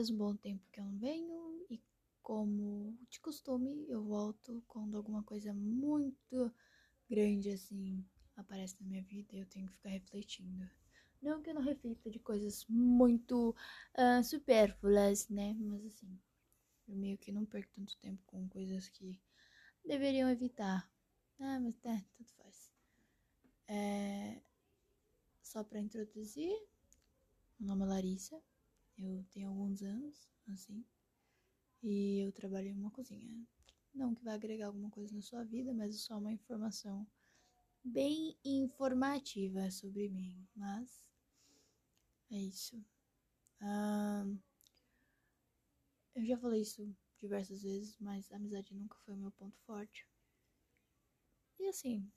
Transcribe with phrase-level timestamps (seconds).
[0.00, 1.78] faz um bom tempo que eu não venho e
[2.22, 6.50] como de costume, eu volto quando alguma coisa muito
[7.06, 8.02] grande assim
[8.34, 10.66] aparece na minha vida e eu tenho que ficar refletindo.
[11.20, 13.54] Não que eu não reflita de coisas muito
[13.94, 15.54] uh, supérfluas, né?
[15.60, 16.18] Mas assim,
[16.88, 19.20] eu meio que não perco tanto tempo com coisas que
[19.84, 20.90] deveriam evitar.
[21.38, 22.72] Ah, mas tá, tudo faz.
[23.68, 24.40] É...
[25.42, 26.56] Só para introduzir,
[27.58, 28.42] meu nome é Larissa,
[28.98, 30.84] eu tenho alguns anos, assim.
[31.82, 33.46] E eu trabalho em uma cozinha.
[33.94, 37.06] Não que vai agregar alguma coisa na sua vida, mas é só uma informação
[37.82, 40.46] bem informativa sobre mim.
[40.54, 41.02] Mas
[42.30, 42.84] é isso.
[43.60, 44.24] Ah,
[46.14, 50.06] eu já falei isso diversas vezes, mas a amizade nunca foi o meu ponto forte.
[51.58, 52.10] E assim,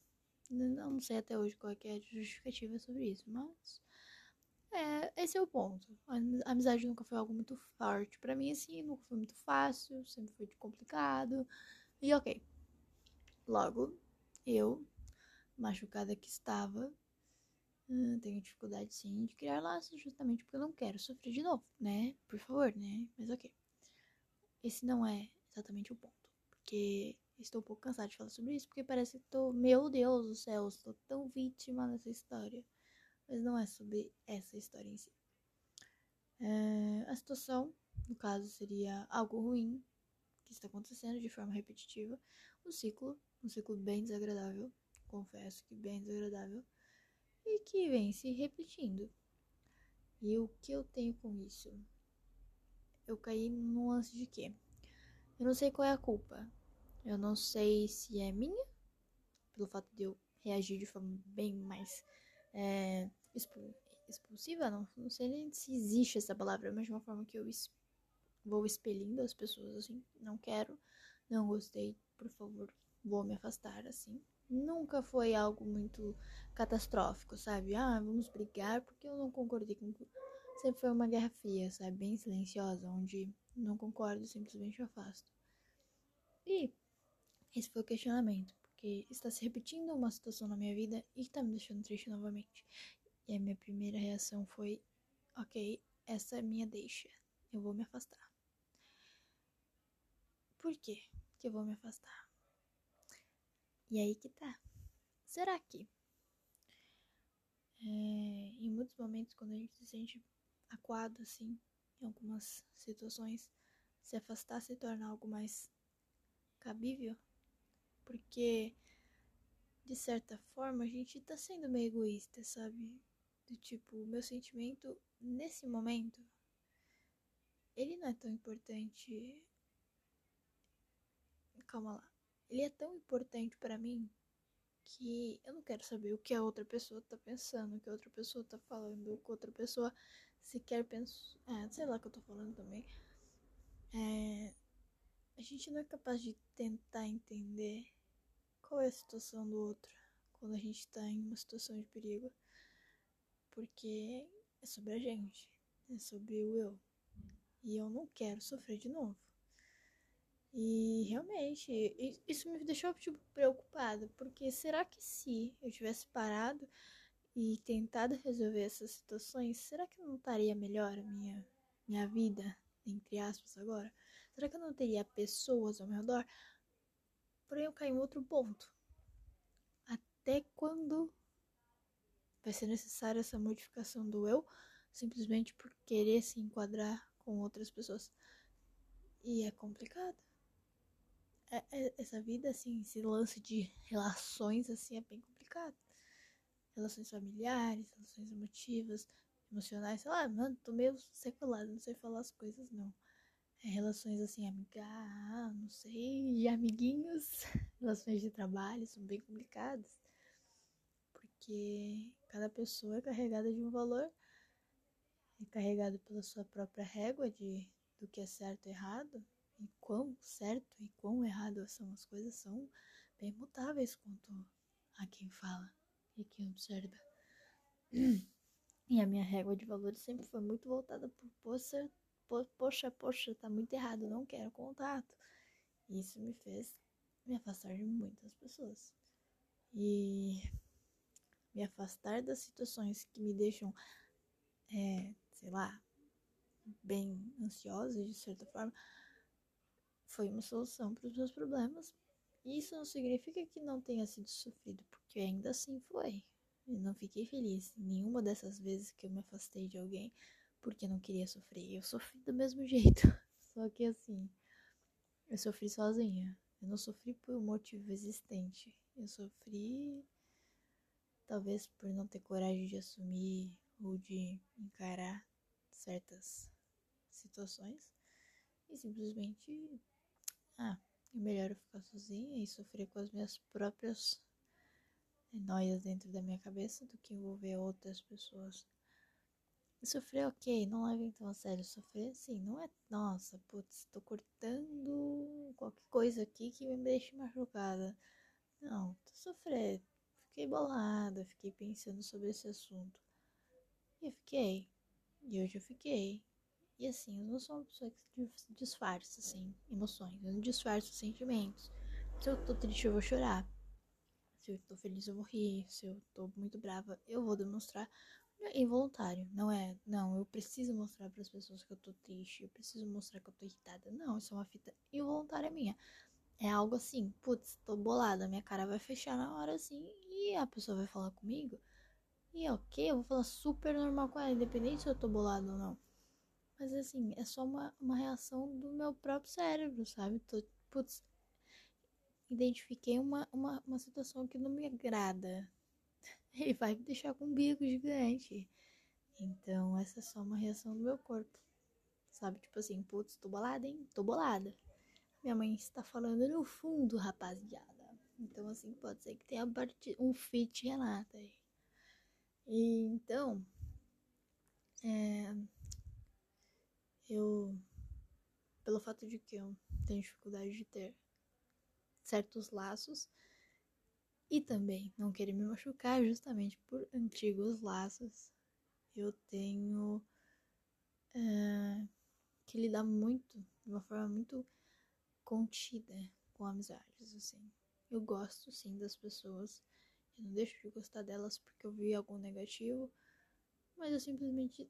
[0.50, 3.82] não sei até hoje qual é a justificativa sobre isso, mas
[4.76, 5.88] é, esse é o ponto.
[6.08, 10.34] A amizade nunca foi algo muito forte para mim, assim, nunca foi muito fácil, sempre
[10.34, 11.48] foi complicado.
[12.02, 12.42] E ok.
[13.48, 13.98] Logo,
[14.46, 14.86] eu,
[15.58, 16.92] machucada que estava,
[17.90, 21.64] hum, tenho dificuldade sim de criar laços, justamente porque eu não quero sofrer de novo,
[21.80, 22.16] né?
[22.28, 23.08] Por favor, né?
[23.18, 23.52] Mas ok.
[24.64, 26.30] Esse não é exatamente o ponto.
[26.50, 30.28] Porque estou um pouco cansada de falar sobre isso, porque parece que tô, meu Deus
[30.28, 32.64] do céu, estou tão vítima dessa história
[33.28, 35.12] mas não é sobre essa história em si.
[36.40, 37.74] É, a situação,
[38.08, 39.84] no caso, seria algo ruim
[40.46, 42.20] que está acontecendo de forma repetitiva,
[42.66, 44.72] um ciclo, um ciclo bem desagradável,
[45.08, 46.66] confesso que bem desagradável,
[47.46, 49.12] e que vem se repetindo.
[50.22, 51.78] E o que eu tenho com isso?
[53.06, 54.54] Eu caí no lance de quê?
[55.38, 56.50] Eu não sei qual é a culpa.
[57.04, 58.66] Eu não sei se é minha,
[59.54, 62.04] pelo fato de eu reagir de forma bem mais
[62.54, 63.10] é,
[64.08, 67.46] expulsiva, não, não sei nem se existe essa palavra, mas de uma forma que eu
[68.46, 70.78] vou expelindo as pessoas, assim, não quero,
[71.30, 74.22] não gostei, por favor, vou me afastar, assim.
[74.50, 76.16] Nunca foi algo muito
[76.54, 77.74] catastrófico, sabe?
[77.76, 79.92] Ah, vamos brigar porque eu não concordei com.
[80.62, 81.98] Sempre foi uma guerra fria, sabe?
[81.98, 85.28] Bem silenciosa, onde não concordo, simplesmente afasto.
[86.46, 86.72] E
[87.56, 88.54] esse foi o questionamento
[88.84, 92.66] porque está se repetindo uma situação na minha vida e está me deixando triste novamente.
[93.26, 94.84] E a minha primeira reação foi:
[95.38, 97.08] ok, essa é minha deixa,
[97.54, 98.30] eu vou me afastar.
[100.60, 101.02] Por quê
[101.40, 102.30] que eu vou me afastar?
[103.90, 104.62] E aí que tá.
[105.26, 105.90] Será que
[107.80, 110.22] é, em muitos momentos, quando a gente se sente
[110.70, 111.58] aquado assim,
[112.02, 113.50] em algumas situações,
[114.02, 115.72] se afastar se torna algo mais
[116.60, 117.18] cabível?
[118.06, 118.76] Porque,
[119.86, 123.02] de certa forma, a gente tá sendo meio egoísta, sabe?
[123.48, 126.22] Do tipo, o meu sentimento nesse momento,
[127.76, 129.42] ele não é tão importante.
[131.68, 132.12] Calma lá.
[132.50, 134.08] Ele é tão importante para mim
[134.84, 137.94] que eu não quero saber o que a outra pessoa tá pensando, o que a
[137.94, 139.94] outra pessoa tá falando, o que a outra pessoa
[140.42, 141.14] sequer pensa.
[141.48, 142.86] É, sei lá o que eu tô falando também.
[143.94, 144.54] É,
[145.38, 147.88] a gente não é capaz de tentar entender
[148.74, 149.92] qual é a situação do outro
[150.40, 152.34] quando a gente está em uma situação de perigo.
[153.52, 154.28] Porque
[154.64, 155.48] é sobre a gente,
[155.92, 156.80] é sobre o eu.
[157.64, 159.16] E eu não quero sofrer de novo.
[160.52, 161.72] E realmente,
[162.28, 166.68] isso me deixou tipo, preocupada, porque será que se eu tivesse parado
[167.36, 171.48] e tentado resolver essas situações, será que não estaria melhor a minha,
[171.88, 172.58] minha vida,
[172.88, 173.94] entre aspas, agora?
[174.34, 176.26] Será que eu não teria pessoas ao meu redor?
[177.54, 178.68] Porém, eu caí em outro ponto.
[179.86, 181.14] Até quando
[182.44, 184.44] vai ser necessária essa modificação do eu,
[184.92, 188.12] simplesmente por querer se enquadrar com outras pessoas?
[189.24, 190.18] E é complicado.
[191.52, 195.76] É, é, essa vida, assim, esse lance de relações, assim, é bem complicado.
[196.76, 199.08] Relações familiares, relações emotivas,
[199.52, 202.92] emocionais, sei lá, mano, tô meio sequelado, não sei falar as coisas, não.
[203.64, 204.86] É, relações assim, amiga,
[205.56, 207.44] não sei, de amiguinhos,
[207.80, 209.98] relações de trabalho são bem complicadas,
[211.14, 214.12] porque cada pessoa é carregada de um valor,
[215.40, 217.72] é carregado pela sua própria régua de
[218.02, 219.26] do que é certo e errado,
[219.58, 222.70] e quão certo e quão errado são as coisas são
[223.18, 224.46] bem mutáveis quanto
[224.98, 225.74] a quem fala
[226.18, 226.98] e quem observa.
[228.90, 231.10] E a minha régua de valores sempre foi muito voltada
[231.42, 231.90] por ser
[232.58, 235.18] poxa, poxa, tá muito errado, não quero contato.
[235.90, 236.78] Isso me fez
[237.26, 238.94] me afastar de muitas pessoas.
[239.74, 240.42] E
[241.54, 243.74] me afastar das situações que me deixam,
[244.72, 245.82] é, sei lá,
[246.84, 248.74] bem ansiosa, de certa forma,
[250.08, 251.94] foi uma solução para os meus problemas.
[252.46, 256.24] E isso não significa que não tenha sido sofrido, porque ainda assim foi.
[256.68, 260.14] Eu não fiquei feliz nenhuma dessas vezes que eu me afastei de alguém
[260.64, 261.74] porque não queria sofrer.
[261.76, 263.02] Eu sofri do mesmo jeito.
[263.54, 264.28] Só que assim,
[265.30, 266.36] eu sofri sozinha.
[266.62, 268.74] Eu não sofri por um motivo existente.
[268.96, 270.04] Eu sofri
[271.28, 275.26] talvez por não ter coragem de assumir ou de encarar
[275.70, 276.50] certas
[277.10, 277.92] situações
[278.70, 279.82] e simplesmente
[280.58, 280.80] ah,
[281.14, 284.22] é melhor eu ficar sozinha e sofrer com as minhas próprias
[285.32, 288.68] noias dentro da minha cabeça do que envolver outras pessoas.
[289.86, 291.64] Sofrer, ok, não leve então a sério.
[291.64, 297.96] Sofrer, sim, não é, nossa, putz, tô cortando qualquer coisa aqui que me deixe machucada.
[298.62, 299.84] Não, tô sofrendo.
[300.30, 303.00] Fiquei bolada, fiquei pensando sobre esse assunto.
[304.02, 304.66] E eu fiquei.
[305.22, 306.24] E hoje eu fiquei.
[306.80, 310.24] E assim, eu não sou uma pessoa que disfarça, assim, emoções.
[310.24, 311.72] Eu não disfarço sentimentos.
[312.22, 313.46] Se eu tô triste, eu vou chorar.
[314.40, 315.66] Se eu tô feliz, eu vou rir.
[315.70, 317.90] Se eu tô muito brava, eu vou demonstrar
[318.48, 322.44] é involuntário, não é, não, eu preciso mostrar para as pessoas que eu tô triste,
[322.44, 323.92] eu preciso mostrar que eu tô irritada.
[323.92, 325.76] Não, isso é uma fita involuntária minha.
[326.40, 330.46] É algo assim, putz, tô bolada, minha cara vai fechar na hora assim e a
[330.48, 331.60] pessoa vai falar comigo.
[332.34, 335.52] E é ok, eu vou falar super normal com ela, independente se eu tô bolada
[335.52, 335.78] ou não.
[336.60, 340.20] Mas assim, é só uma, uma reação do meu próprio cérebro, sabe?
[340.22, 341.04] Tô, putz,
[342.30, 345.48] identifiquei uma, uma, uma situação que não me agrada
[346.34, 348.50] ele vai me deixar com um bico gigante.
[349.20, 351.40] Então, essa é só uma reação do meu corpo.
[352.12, 352.40] Sabe?
[352.40, 353.88] Tipo assim, putz, tô bolada, hein?
[353.94, 354.56] Tô bolada.
[355.24, 357.74] Minha mãe está falando no fundo, rapaziada.
[358.20, 359.46] Então, assim, pode ser que tenha
[360.00, 361.34] um fit Renata aí.
[362.46, 363.46] E, então,
[364.84, 365.34] é,
[367.10, 367.58] eu,
[368.64, 369.56] pelo fato de que eu
[369.88, 370.96] tenho dificuldade de ter
[372.02, 373.10] certos laços,
[374.34, 378.34] e também não querer me machucar justamente por antigos laços.
[378.96, 380.04] Eu tenho
[381.16, 381.88] uh,
[382.48, 384.44] que lidar muito, de uma forma muito
[385.24, 385.94] contida
[386.34, 387.48] com amizades, assim.
[387.92, 389.64] Eu gosto sim das pessoas,
[390.18, 392.92] eu não deixo de gostar delas porque eu vi algo negativo,
[393.78, 394.68] mas eu simplesmente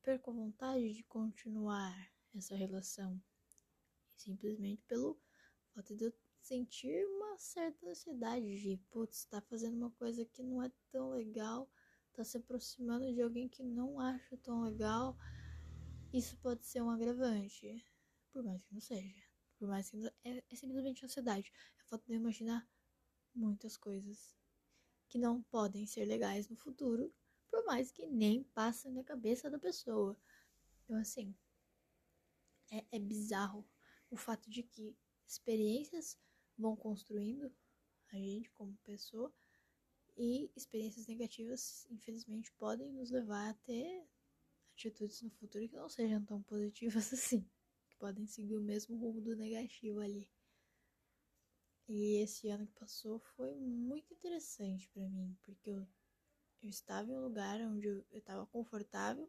[0.00, 1.92] perco a vontade de continuar
[2.36, 3.20] essa relação.
[4.14, 5.20] Simplesmente pelo
[5.74, 10.62] fato de eu sentir uma certa ansiedade de, putz, tá fazendo uma coisa que não
[10.62, 11.70] é tão legal,
[12.12, 15.16] tá se aproximando de alguém que não acha tão legal.
[16.12, 17.84] Isso pode ser um agravante,
[18.30, 19.22] por mais que não seja.
[19.58, 21.52] Por mais que não, é, é simplesmente ansiedade.
[21.80, 22.68] É falta de imaginar
[23.34, 24.36] muitas coisas
[25.08, 27.12] que não podem ser legais no futuro,
[27.50, 30.18] por mais que nem passe na cabeça da pessoa.
[30.84, 31.34] Então, assim,
[32.70, 33.64] é, é bizarro
[34.10, 34.96] o fato de que
[35.26, 36.18] experiências
[36.62, 37.52] vão construindo
[38.10, 39.32] a gente como pessoa
[40.16, 44.06] e experiências negativas, infelizmente, podem nos levar a ter
[44.72, 47.48] atitudes no futuro que não sejam tão positivas assim,
[47.88, 50.30] que podem seguir o mesmo rumo do negativo ali.
[51.88, 55.86] E esse ano que passou foi muito interessante para mim, porque eu,
[56.62, 59.28] eu estava em um lugar onde eu estava confortável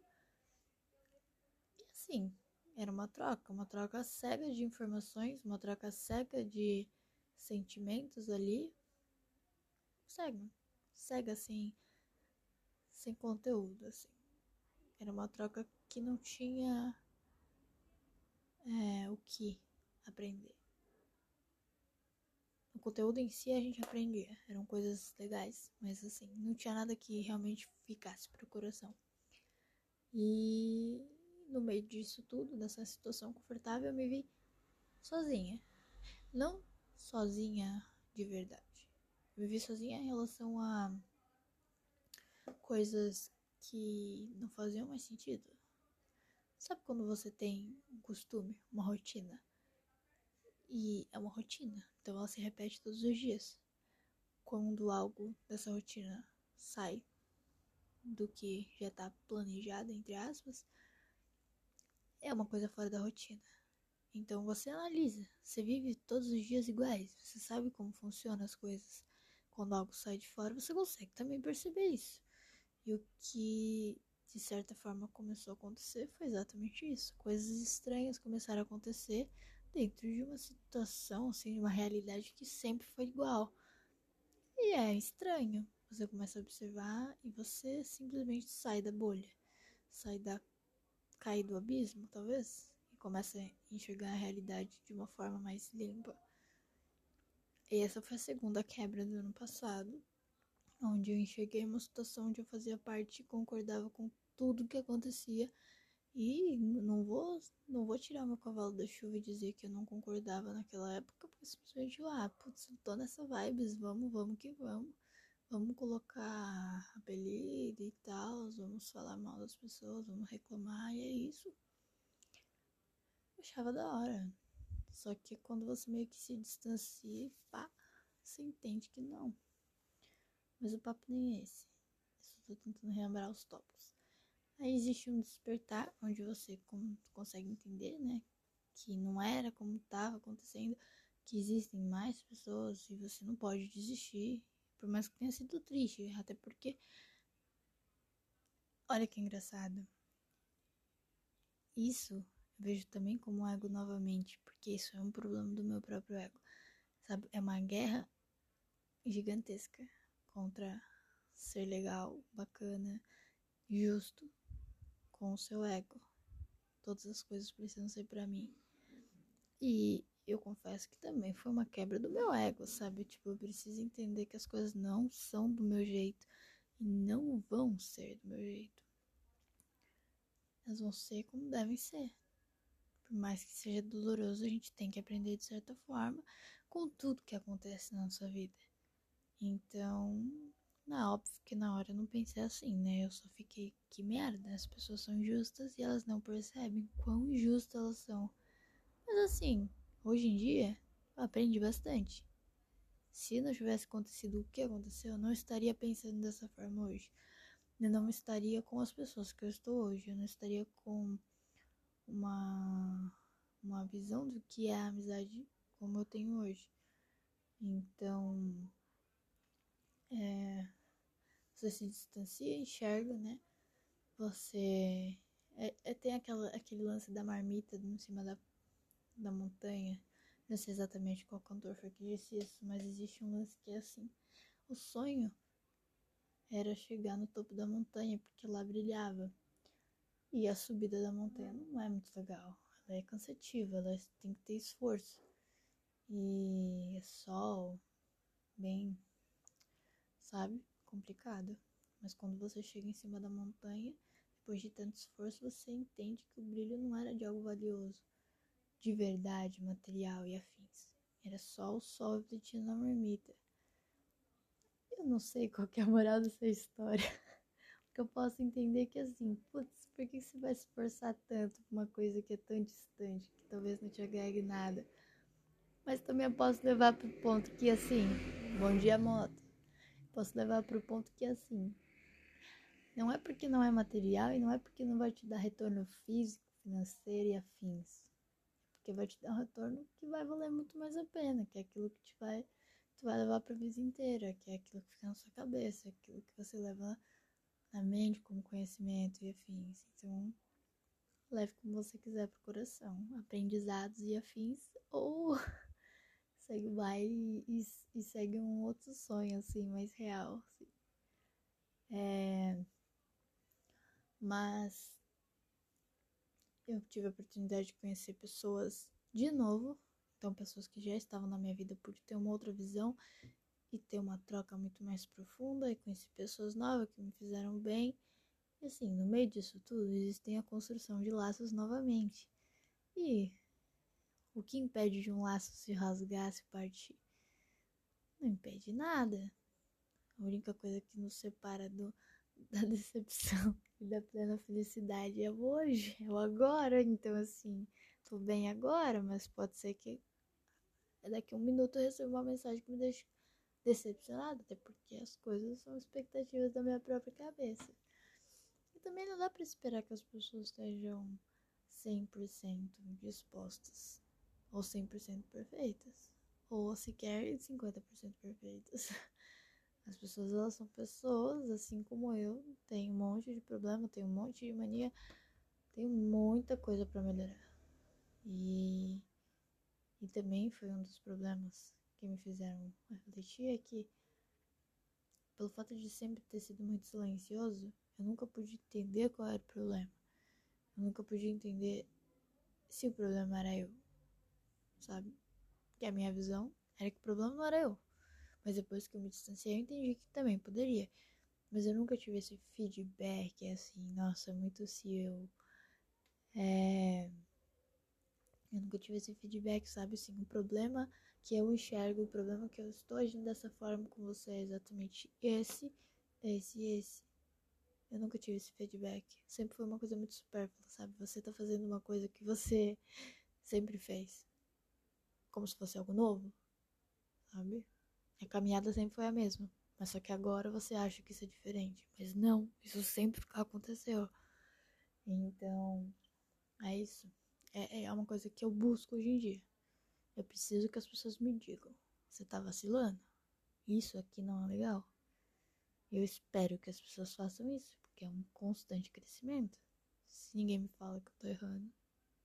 [1.78, 2.32] e assim,
[2.76, 6.88] era uma troca, uma troca cega de informações, uma troca cega de
[7.36, 8.74] sentimentos ali,
[10.06, 10.50] cega,
[10.92, 11.72] cega assim,
[12.90, 14.08] sem conteúdo, assim.
[15.00, 16.96] Era uma troca que não tinha
[18.64, 19.60] é, o que
[20.06, 20.54] aprender.
[22.74, 26.96] O conteúdo em si a gente aprendia, eram coisas legais, mas assim, não tinha nada
[26.96, 28.94] que realmente ficasse pro coração.
[30.12, 31.06] E
[31.48, 34.28] no meio disso tudo, dessa situação confortável, eu me vi
[35.00, 35.60] sozinha.
[36.32, 36.62] Não
[36.96, 38.88] sozinha de verdade.
[39.36, 40.92] Vivi sozinha em relação a
[42.60, 45.50] coisas que não faziam mais sentido.
[46.58, 49.42] Sabe quando você tem um costume, uma rotina?
[50.68, 53.58] E é uma rotina, então ela se repete todos os dias.
[54.44, 57.02] Quando algo dessa rotina sai
[58.02, 60.66] do que já está planejado, entre aspas,
[62.22, 63.42] é uma coisa fora da rotina.
[64.14, 69.04] Então você analisa, você vive todos os dias iguais, você sabe como funcionam as coisas.
[69.50, 72.22] Quando algo sai de fora, você consegue também perceber isso.
[72.86, 74.00] E o que
[74.32, 77.14] de certa forma começou a acontecer foi exatamente isso.
[77.16, 79.28] Coisas estranhas começaram a acontecer
[79.72, 83.52] dentro de uma situação, assim, de uma realidade que sempre foi igual.
[84.56, 85.66] E é estranho.
[85.90, 89.30] Você começa a observar e você simplesmente sai da bolha,
[89.90, 90.40] sai da
[91.20, 92.68] cair do abismo, talvez,
[93.04, 96.16] começa a enxergar a realidade de uma forma mais limpa.
[97.70, 100.02] E essa foi a segunda quebra do ano passado,
[100.80, 105.52] onde eu enxerguei uma situação onde eu fazia parte e concordava com tudo que acontecia.
[106.14, 109.84] E não vou, não vou tirar meu cavalo da chuva e dizer que eu não
[109.84, 114.94] concordava naquela época, porque simplesmente, ah, putz, tô nessa vibes, vamos, vamos que vamos.
[115.50, 121.52] Vamos colocar apelido e tal, vamos falar mal das pessoas, vamos reclamar, e é isso.
[123.36, 124.32] Eu achava da hora.
[124.90, 127.70] Só que quando você meio que se distancia, pá,
[128.22, 129.36] você entende que não.
[130.60, 131.66] Mas o papo nem é esse.
[132.48, 133.94] Eu tô tentando relembrar os tópicos.
[134.60, 136.60] Aí existe um despertar, onde você
[137.12, 138.22] consegue entender, né?
[138.72, 140.76] Que não era como estava acontecendo,
[141.26, 144.42] que existem mais pessoas e você não pode desistir,
[144.78, 146.78] por mais que tenha sido triste, até porque.
[148.88, 149.86] Olha que engraçado.
[151.76, 152.24] Isso
[152.58, 156.38] vejo também como ego novamente, porque isso é um problema do meu próprio ego.
[157.06, 157.28] Sabe?
[157.32, 158.08] É uma guerra
[159.04, 159.86] gigantesca
[160.32, 160.80] contra
[161.34, 163.00] ser legal, bacana,
[163.68, 164.30] justo
[165.12, 166.00] com o seu ego.
[166.82, 168.54] Todas as coisas precisam ser para mim.
[169.60, 173.04] E eu confesso que também foi uma quebra do meu ego, sabe?
[173.04, 176.26] Tipo, eu preciso entender que as coisas não são do meu jeito
[176.80, 178.82] e não vão ser do meu jeito.
[180.66, 182.10] Elas vão ser como devem ser.
[183.06, 186.22] Por mais que seja doloroso, a gente tem que aprender de certa forma
[186.68, 188.54] com tudo que acontece na nossa vida.
[189.40, 190.30] Então,
[190.86, 193.04] na óbvio que na hora eu não pensei assim, né?
[193.04, 197.74] Eu só fiquei, que merda, as pessoas são injustas e elas não percebem quão injustas
[197.80, 198.30] elas são.
[199.06, 199.68] Mas assim,
[200.02, 200.78] hoje em dia,
[201.16, 202.26] eu aprendi bastante.
[203.10, 207.12] Se não tivesse acontecido o que aconteceu, eu não estaria pensando dessa forma hoje.
[207.80, 210.10] Eu não estaria com as pessoas que eu estou hoje.
[210.10, 211.18] Eu não estaria com
[212.06, 213.12] uma,
[213.62, 216.68] uma visão do que é a amizade como eu tenho hoje.
[217.60, 218.68] Então,
[220.10, 220.68] é,
[221.54, 223.40] você se distancia, enxerga, né?
[224.18, 225.18] Você
[225.56, 228.36] é, é, tem aquela, aquele lance da marmita em cima da,
[229.16, 230.00] da montanha.
[230.48, 233.78] Não sei exatamente qual cantor foi que disse isso, mas existe um lance que é
[233.78, 234.10] assim.
[234.68, 235.34] O sonho
[236.50, 239.32] era chegar no topo da montanha, porque lá brilhava.
[240.34, 242.58] E a subida da montanha não é muito legal.
[242.86, 245.22] Ela é cansativa, ela tem que ter esforço.
[246.10, 247.80] E é sol,
[248.56, 248.98] bem
[250.34, 250.60] sabe?
[250.84, 251.56] Complicado.
[252.02, 253.94] Mas quando você chega em cima da montanha,
[254.40, 258.02] depois de tanto esforço, você entende que o brilho não era de algo valioso,
[258.80, 260.90] de verdade, material e afins.
[261.24, 263.32] Era só o sol refletindo na marmita.
[264.98, 267.04] Eu não sei qual é a moral dessa história.
[267.94, 271.76] Porque eu posso entender que assim, putz, por que você vai se esforçar tanto por
[271.76, 274.84] uma coisa que é tão distante, que talvez não te agregue nada?
[275.86, 278.02] Mas também eu posso levar pro ponto que assim,
[278.58, 279.40] bom dia moto.
[280.12, 281.72] Posso levar para o ponto que é assim.
[282.96, 285.86] Não é porque não é material e não é porque não vai te dar retorno
[286.04, 288.00] físico, financeiro e afins.
[288.00, 291.58] É porque vai te dar um retorno que vai valer muito mais a pena, que
[291.58, 292.44] é aquilo que te vai,
[292.96, 295.88] tu vai levar para a vida inteira, que é aquilo que fica na sua cabeça,
[295.88, 296.98] aquilo que você leva
[297.74, 299.84] na mente como conhecimento e afins.
[299.96, 300.32] Então,
[301.28, 305.34] leve como você quiser pro coração, aprendizados e afins ou
[306.38, 307.66] segue o baile e,
[307.96, 310.68] e, segue um outro sonho, assim, mais real, assim.
[311.90, 312.64] É...
[314.20, 314.96] Mas
[316.68, 319.76] eu tive a oportunidade de conhecer pessoas de novo,
[320.16, 322.96] então pessoas que já estavam na minha vida por ter uma outra visão
[323.74, 327.96] e ter uma troca muito mais profunda e conheci pessoas novas que me fizeram bem.
[328.62, 332.28] E assim, no meio disso tudo, existem a construção de laços novamente.
[332.96, 333.32] E
[334.32, 336.96] o que impede de um laço se rasgar, se partir?
[338.20, 339.30] Não impede nada.
[340.20, 341.92] A única coisa que nos separa do,
[342.50, 346.80] da decepção e da plena felicidade é o hoje, é o agora.
[346.80, 347.66] Então, assim,
[348.04, 350.00] tô bem agora, mas pode ser que
[351.10, 353.04] daqui a um minuto eu receba uma mensagem que me deixe
[353.64, 357.74] decepcionada, até porque as coisas são expectativas da minha própria cabeça.
[358.74, 361.18] E também não dá para esperar que as pessoas estejam
[361.68, 364.02] 100% dispostas
[364.52, 366.12] ou 100% perfeitas,
[366.48, 368.88] ou sequer 50% perfeitas.
[369.86, 374.08] As pessoas, elas são pessoas, assim como eu, tem um monte de problema, tem um
[374.08, 374.90] monte de mania,
[375.72, 377.50] tem muita coisa para melhorar.
[378.24, 378.98] E,
[380.00, 383.88] e também foi um dos problemas que me fizeram refletir é que,
[385.38, 389.40] pelo fato de sempre ter sido muito silencioso, eu nunca pude entender qual era o
[389.40, 389.90] problema.
[390.76, 391.86] Eu nunca podia entender
[392.68, 393.70] se o problema era eu,
[394.80, 395.16] sabe?
[395.78, 397.78] Que a minha visão era que o problema não era eu.
[398.44, 400.90] Mas depois que eu me distanciei, eu entendi que também poderia.
[401.50, 405.30] Mas eu nunca tive esse feedback assim, nossa, muito se eu.
[406.36, 407.08] É...
[408.52, 409.94] Eu nunca tive esse feedback, sabe?
[409.94, 410.90] Assim, o problema
[411.24, 415.10] que eu enxergo, o problema que eu estou agindo dessa forma com você é exatamente
[415.22, 415.72] esse,
[416.22, 417.02] esse e esse.
[417.90, 419.04] Eu nunca tive esse feedback.
[419.26, 420.94] Sempre foi uma coisa muito supérflua, sabe?
[420.98, 422.76] Você tá fazendo uma coisa que você
[423.42, 424.26] sempre fez.
[425.30, 426.30] Como se fosse algo novo,
[427.32, 427.64] sabe?
[428.20, 429.50] A caminhada sempre foi a mesma.
[429.78, 431.88] Mas só que agora você acha que isso é diferente.
[431.98, 434.08] Mas não, isso sempre aconteceu.
[435.06, 435.90] Então,
[436.62, 437.10] é isso.
[437.54, 439.42] É, é uma coisa que eu busco hoje em dia.
[440.16, 441.74] Eu preciso que as pessoas me digam:
[442.08, 443.00] você tá vacilando?
[443.66, 444.88] Isso aqui não é legal.
[445.90, 449.58] Eu espero que as pessoas façam isso, porque é um constante crescimento.
[450.06, 451.72] Se ninguém me fala que eu tô errando,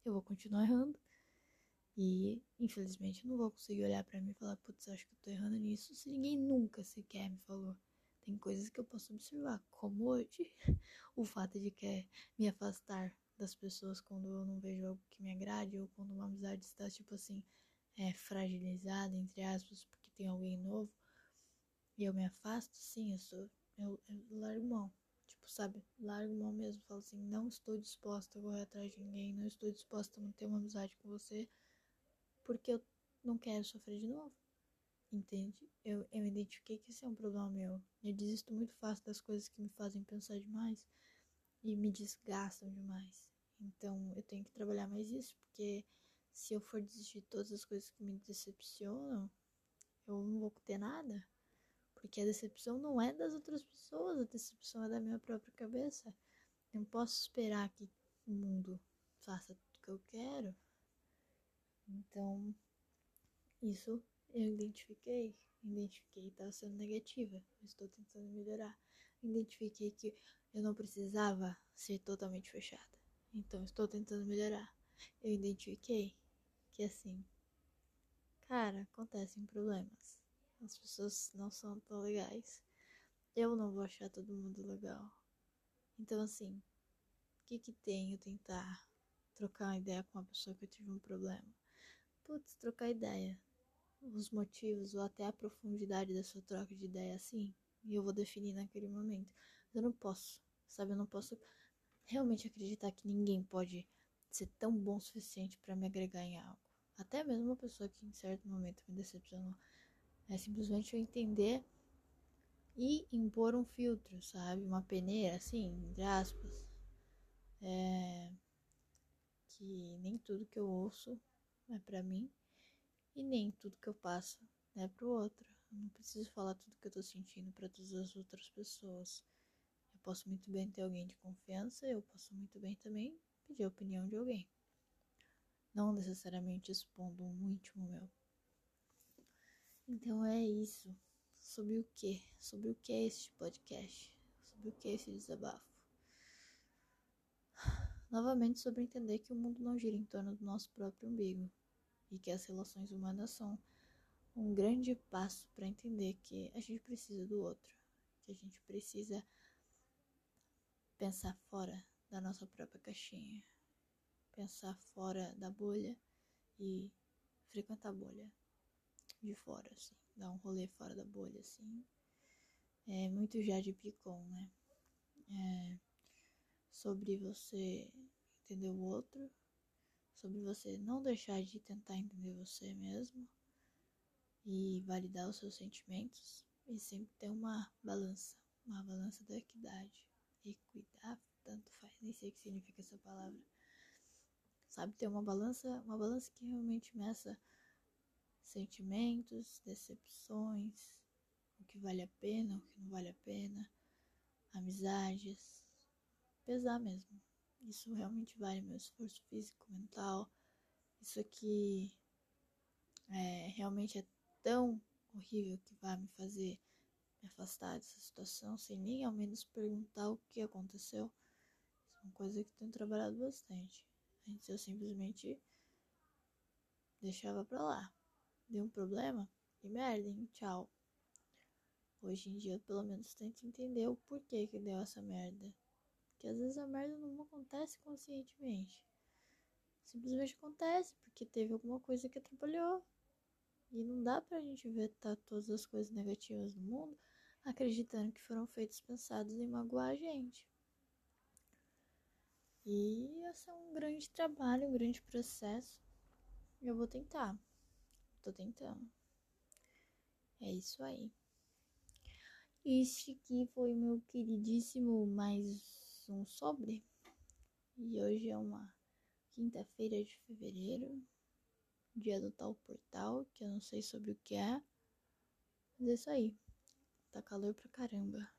[0.05, 0.99] eu vou continuar errando.
[1.97, 5.19] E, infelizmente, eu não vou conseguir olhar para mim e falar, putz, acho que eu
[5.21, 7.75] tô errando nisso, se ninguém nunca sequer me falou.
[8.21, 10.53] Tem coisas que eu posso observar, como hoje,
[11.15, 15.31] o fato de que me afastar das pessoas quando eu não vejo algo que me
[15.31, 17.43] agrade, ou quando uma amizade está, tipo assim,
[17.97, 20.91] é, fragilizada, entre aspas, porque tem alguém novo,
[21.97, 24.93] e eu me afasto, sim, eu sou, eu, eu largo mão.
[25.27, 29.33] Tipo, sabe, largo mão mesmo, falo assim, não estou disposta a correr atrás de ninguém,
[29.33, 31.47] não estou disposta a manter uma amizade com você,
[32.43, 32.81] porque eu
[33.23, 34.33] não quero sofrer de novo.
[35.11, 35.67] Entende?
[35.83, 37.81] Eu, eu identifiquei que isso é um problema meu.
[38.03, 40.87] Eu desisto muito fácil das coisas que me fazem pensar demais
[41.63, 43.25] e me desgastam demais.
[43.59, 45.83] Então eu tenho que trabalhar mais isso, porque
[46.39, 49.29] se eu for desistir de todas as coisas que me decepcionam,
[50.07, 51.27] eu não vou ter nada.
[51.93, 56.15] Porque a decepção não é das outras pessoas, a decepção é da minha própria cabeça.
[56.73, 57.83] Eu não posso esperar que
[58.25, 58.79] o mundo
[59.17, 60.55] faça tudo que eu quero.
[61.89, 62.55] Então,
[63.61, 65.37] isso eu identifiquei.
[65.61, 67.43] Identifiquei que estava sendo negativa.
[67.61, 68.79] Estou tentando melhorar.
[69.21, 70.17] Identifiquei que
[70.53, 72.97] eu não precisava ser totalmente fechada.
[73.33, 74.73] Então, estou tentando melhorar.
[75.21, 76.18] Eu identifiquei
[76.79, 77.25] que assim,
[78.47, 80.17] cara, acontecem problemas.
[80.63, 82.63] As pessoas não são tão legais.
[83.35, 85.11] Eu não vou achar todo mundo legal.
[85.99, 88.87] Então, assim, o que que tem eu tentar
[89.35, 91.53] trocar uma ideia com uma pessoa que eu tive um problema?
[92.23, 93.37] putz, trocar ideia.
[94.01, 97.53] Os motivos ou até a profundidade da sua troca de ideia assim.
[97.83, 99.35] E eu vou definir naquele momento.
[99.73, 100.93] Eu não posso, sabe?
[100.93, 101.37] Eu não posso
[102.05, 103.85] realmente acreditar que ninguém pode
[104.31, 106.68] ser tão bom o suficiente para me agregar em algo.
[106.99, 109.55] Até mesmo uma pessoa que em certo momento me decepcionou.
[110.29, 111.63] É simplesmente eu entender
[112.75, 114.63] e impor um filtro, sabe?
[114.63, 116.67] Uma peneira, assim, entre aspas.
[117.61, 118.31] É...
[119.47, 121.19] Que nem tudo que eu ouço
[121.69, 122.29] é para mim
[123.15, 124.39] e nem tudo que eu passo
[124.75, 125.45] é pro outro.
[125.71, 129.23] Eu não preciso falar tudo que eu tô sentindo para todas as outras pessoas.
[129.93, 133.67] Eu posso muito bem ter alguém de confiança, eu posso muito bem também pedir a
[133.67, 134.47] opinião de alguém.
[135.73, 138.09] Não necessariamente expondo um íntimo meu.
[139.87, 140.95] Então é isso.
[141.39, 142.21] Sobre o que?
[142.39, 144.13] Sobre o que é este podcast?
[144.43, 145.69] Sobre o que é esse desabafo?
[148.11, 151.49] Novamente sobre entender que o mundo não gira em torno do nosso próprio umbigo
[152.11, 153.57] e que as relações humanas são
[154.35, 157.75] um grande passo para entender que a gente precisa do outro,
[158.23, 159.23] que a gente precisa
[160.97, 163.43] pensar fora da nossa própria caixinha,
[164.39, 165.93] pensar fora da bolha
[166.57, 166.89] e
[167.51, 168.31] frequentar a bolha
[169.21, 171.85] de fora, assim, dar um rolê fora da bolha, assim.
[172.87, 174.49] É muito já de picon, né?
[175.29, 175.79] É
[176.71, 177.91] sobre você
[178.41, 179.29] entender o outro
[180.13, 183.27] sobre você não deixar de tentar entender você mesmo
[184.45, 190.07] e validar os seus sentimentos e sempre ter uma balança, uma balança da equidade.
[190.45, 193.37] Equidade, tanto faz, nem sei o que significa essa palavra.
[194.69, 197.37] Sabe, ter uma balança, uma balança que realmente meça
[198.43, 200.93] sentimentos, decepções,
[201.59, 203.69] o que vale a pena, o que não vale a pena,
[204.53, 205.63] amizades,
[206.45, 207.21] pesar mesmo.
[207.61, 210.31] Isso realmente vale meu esforço físico, mental.
[211.01, 211.91] Isso aqui
[213.09, 214.05] é, realmente é
[214.41, 214.81] tão
[215.13, 216.59] horrível que vai me fazer
[217.21, 221.11] me afastar dessa situação sem nem ao menos perguntar o que aconteceu.
[221.89, 223.88] Isso é uma coisa que tenho trabalhado bastante.
[224.29, 225.41] Antes eu simplesmente
[227.01, 227.93] deixava pra lá.
[228.47, 229.27] Deu um problema?
[229.57, 230.29] Que merda, hein?
[230.33, 230.69] Tchau.
[231.99, 235.51] Hoje em dia pelo menos tento entender o porquê que deu essa merda
[236.17, 238.85] Que às vezes a merda não acontece conscientemente.
[239.83, 242.85] Simplesmente acontece porque teve alguma coisa que atrapalhou.
[243.71, 246.97] E não dá pra gente vetar todas as coisas negativas do mundo
[247.43, 250.47] acreditando que foram feitos pensados em magoar a gente.
[252.65, 255.81] E esse é um grande trabalho, um grande processo.
[256.61, 257.37] Eu vou tentar.
[258.21, 258.91] Tô tentando.
[260.41, 261.11] É isso aí.
[262.63, 266.85] Este aqui foi meu queridíssimo mais um sobre.
[267.77, 268.73] E hoje é uma
[269.31, 271.01] quinta-feira de fevereiro,
[271.95, 274.61] dia do tal portal, que eu não sei sobre o que é.
[275.79, 276.37] Mas é isso aí.
[277.11, 278.38] Tá calor pra caramba.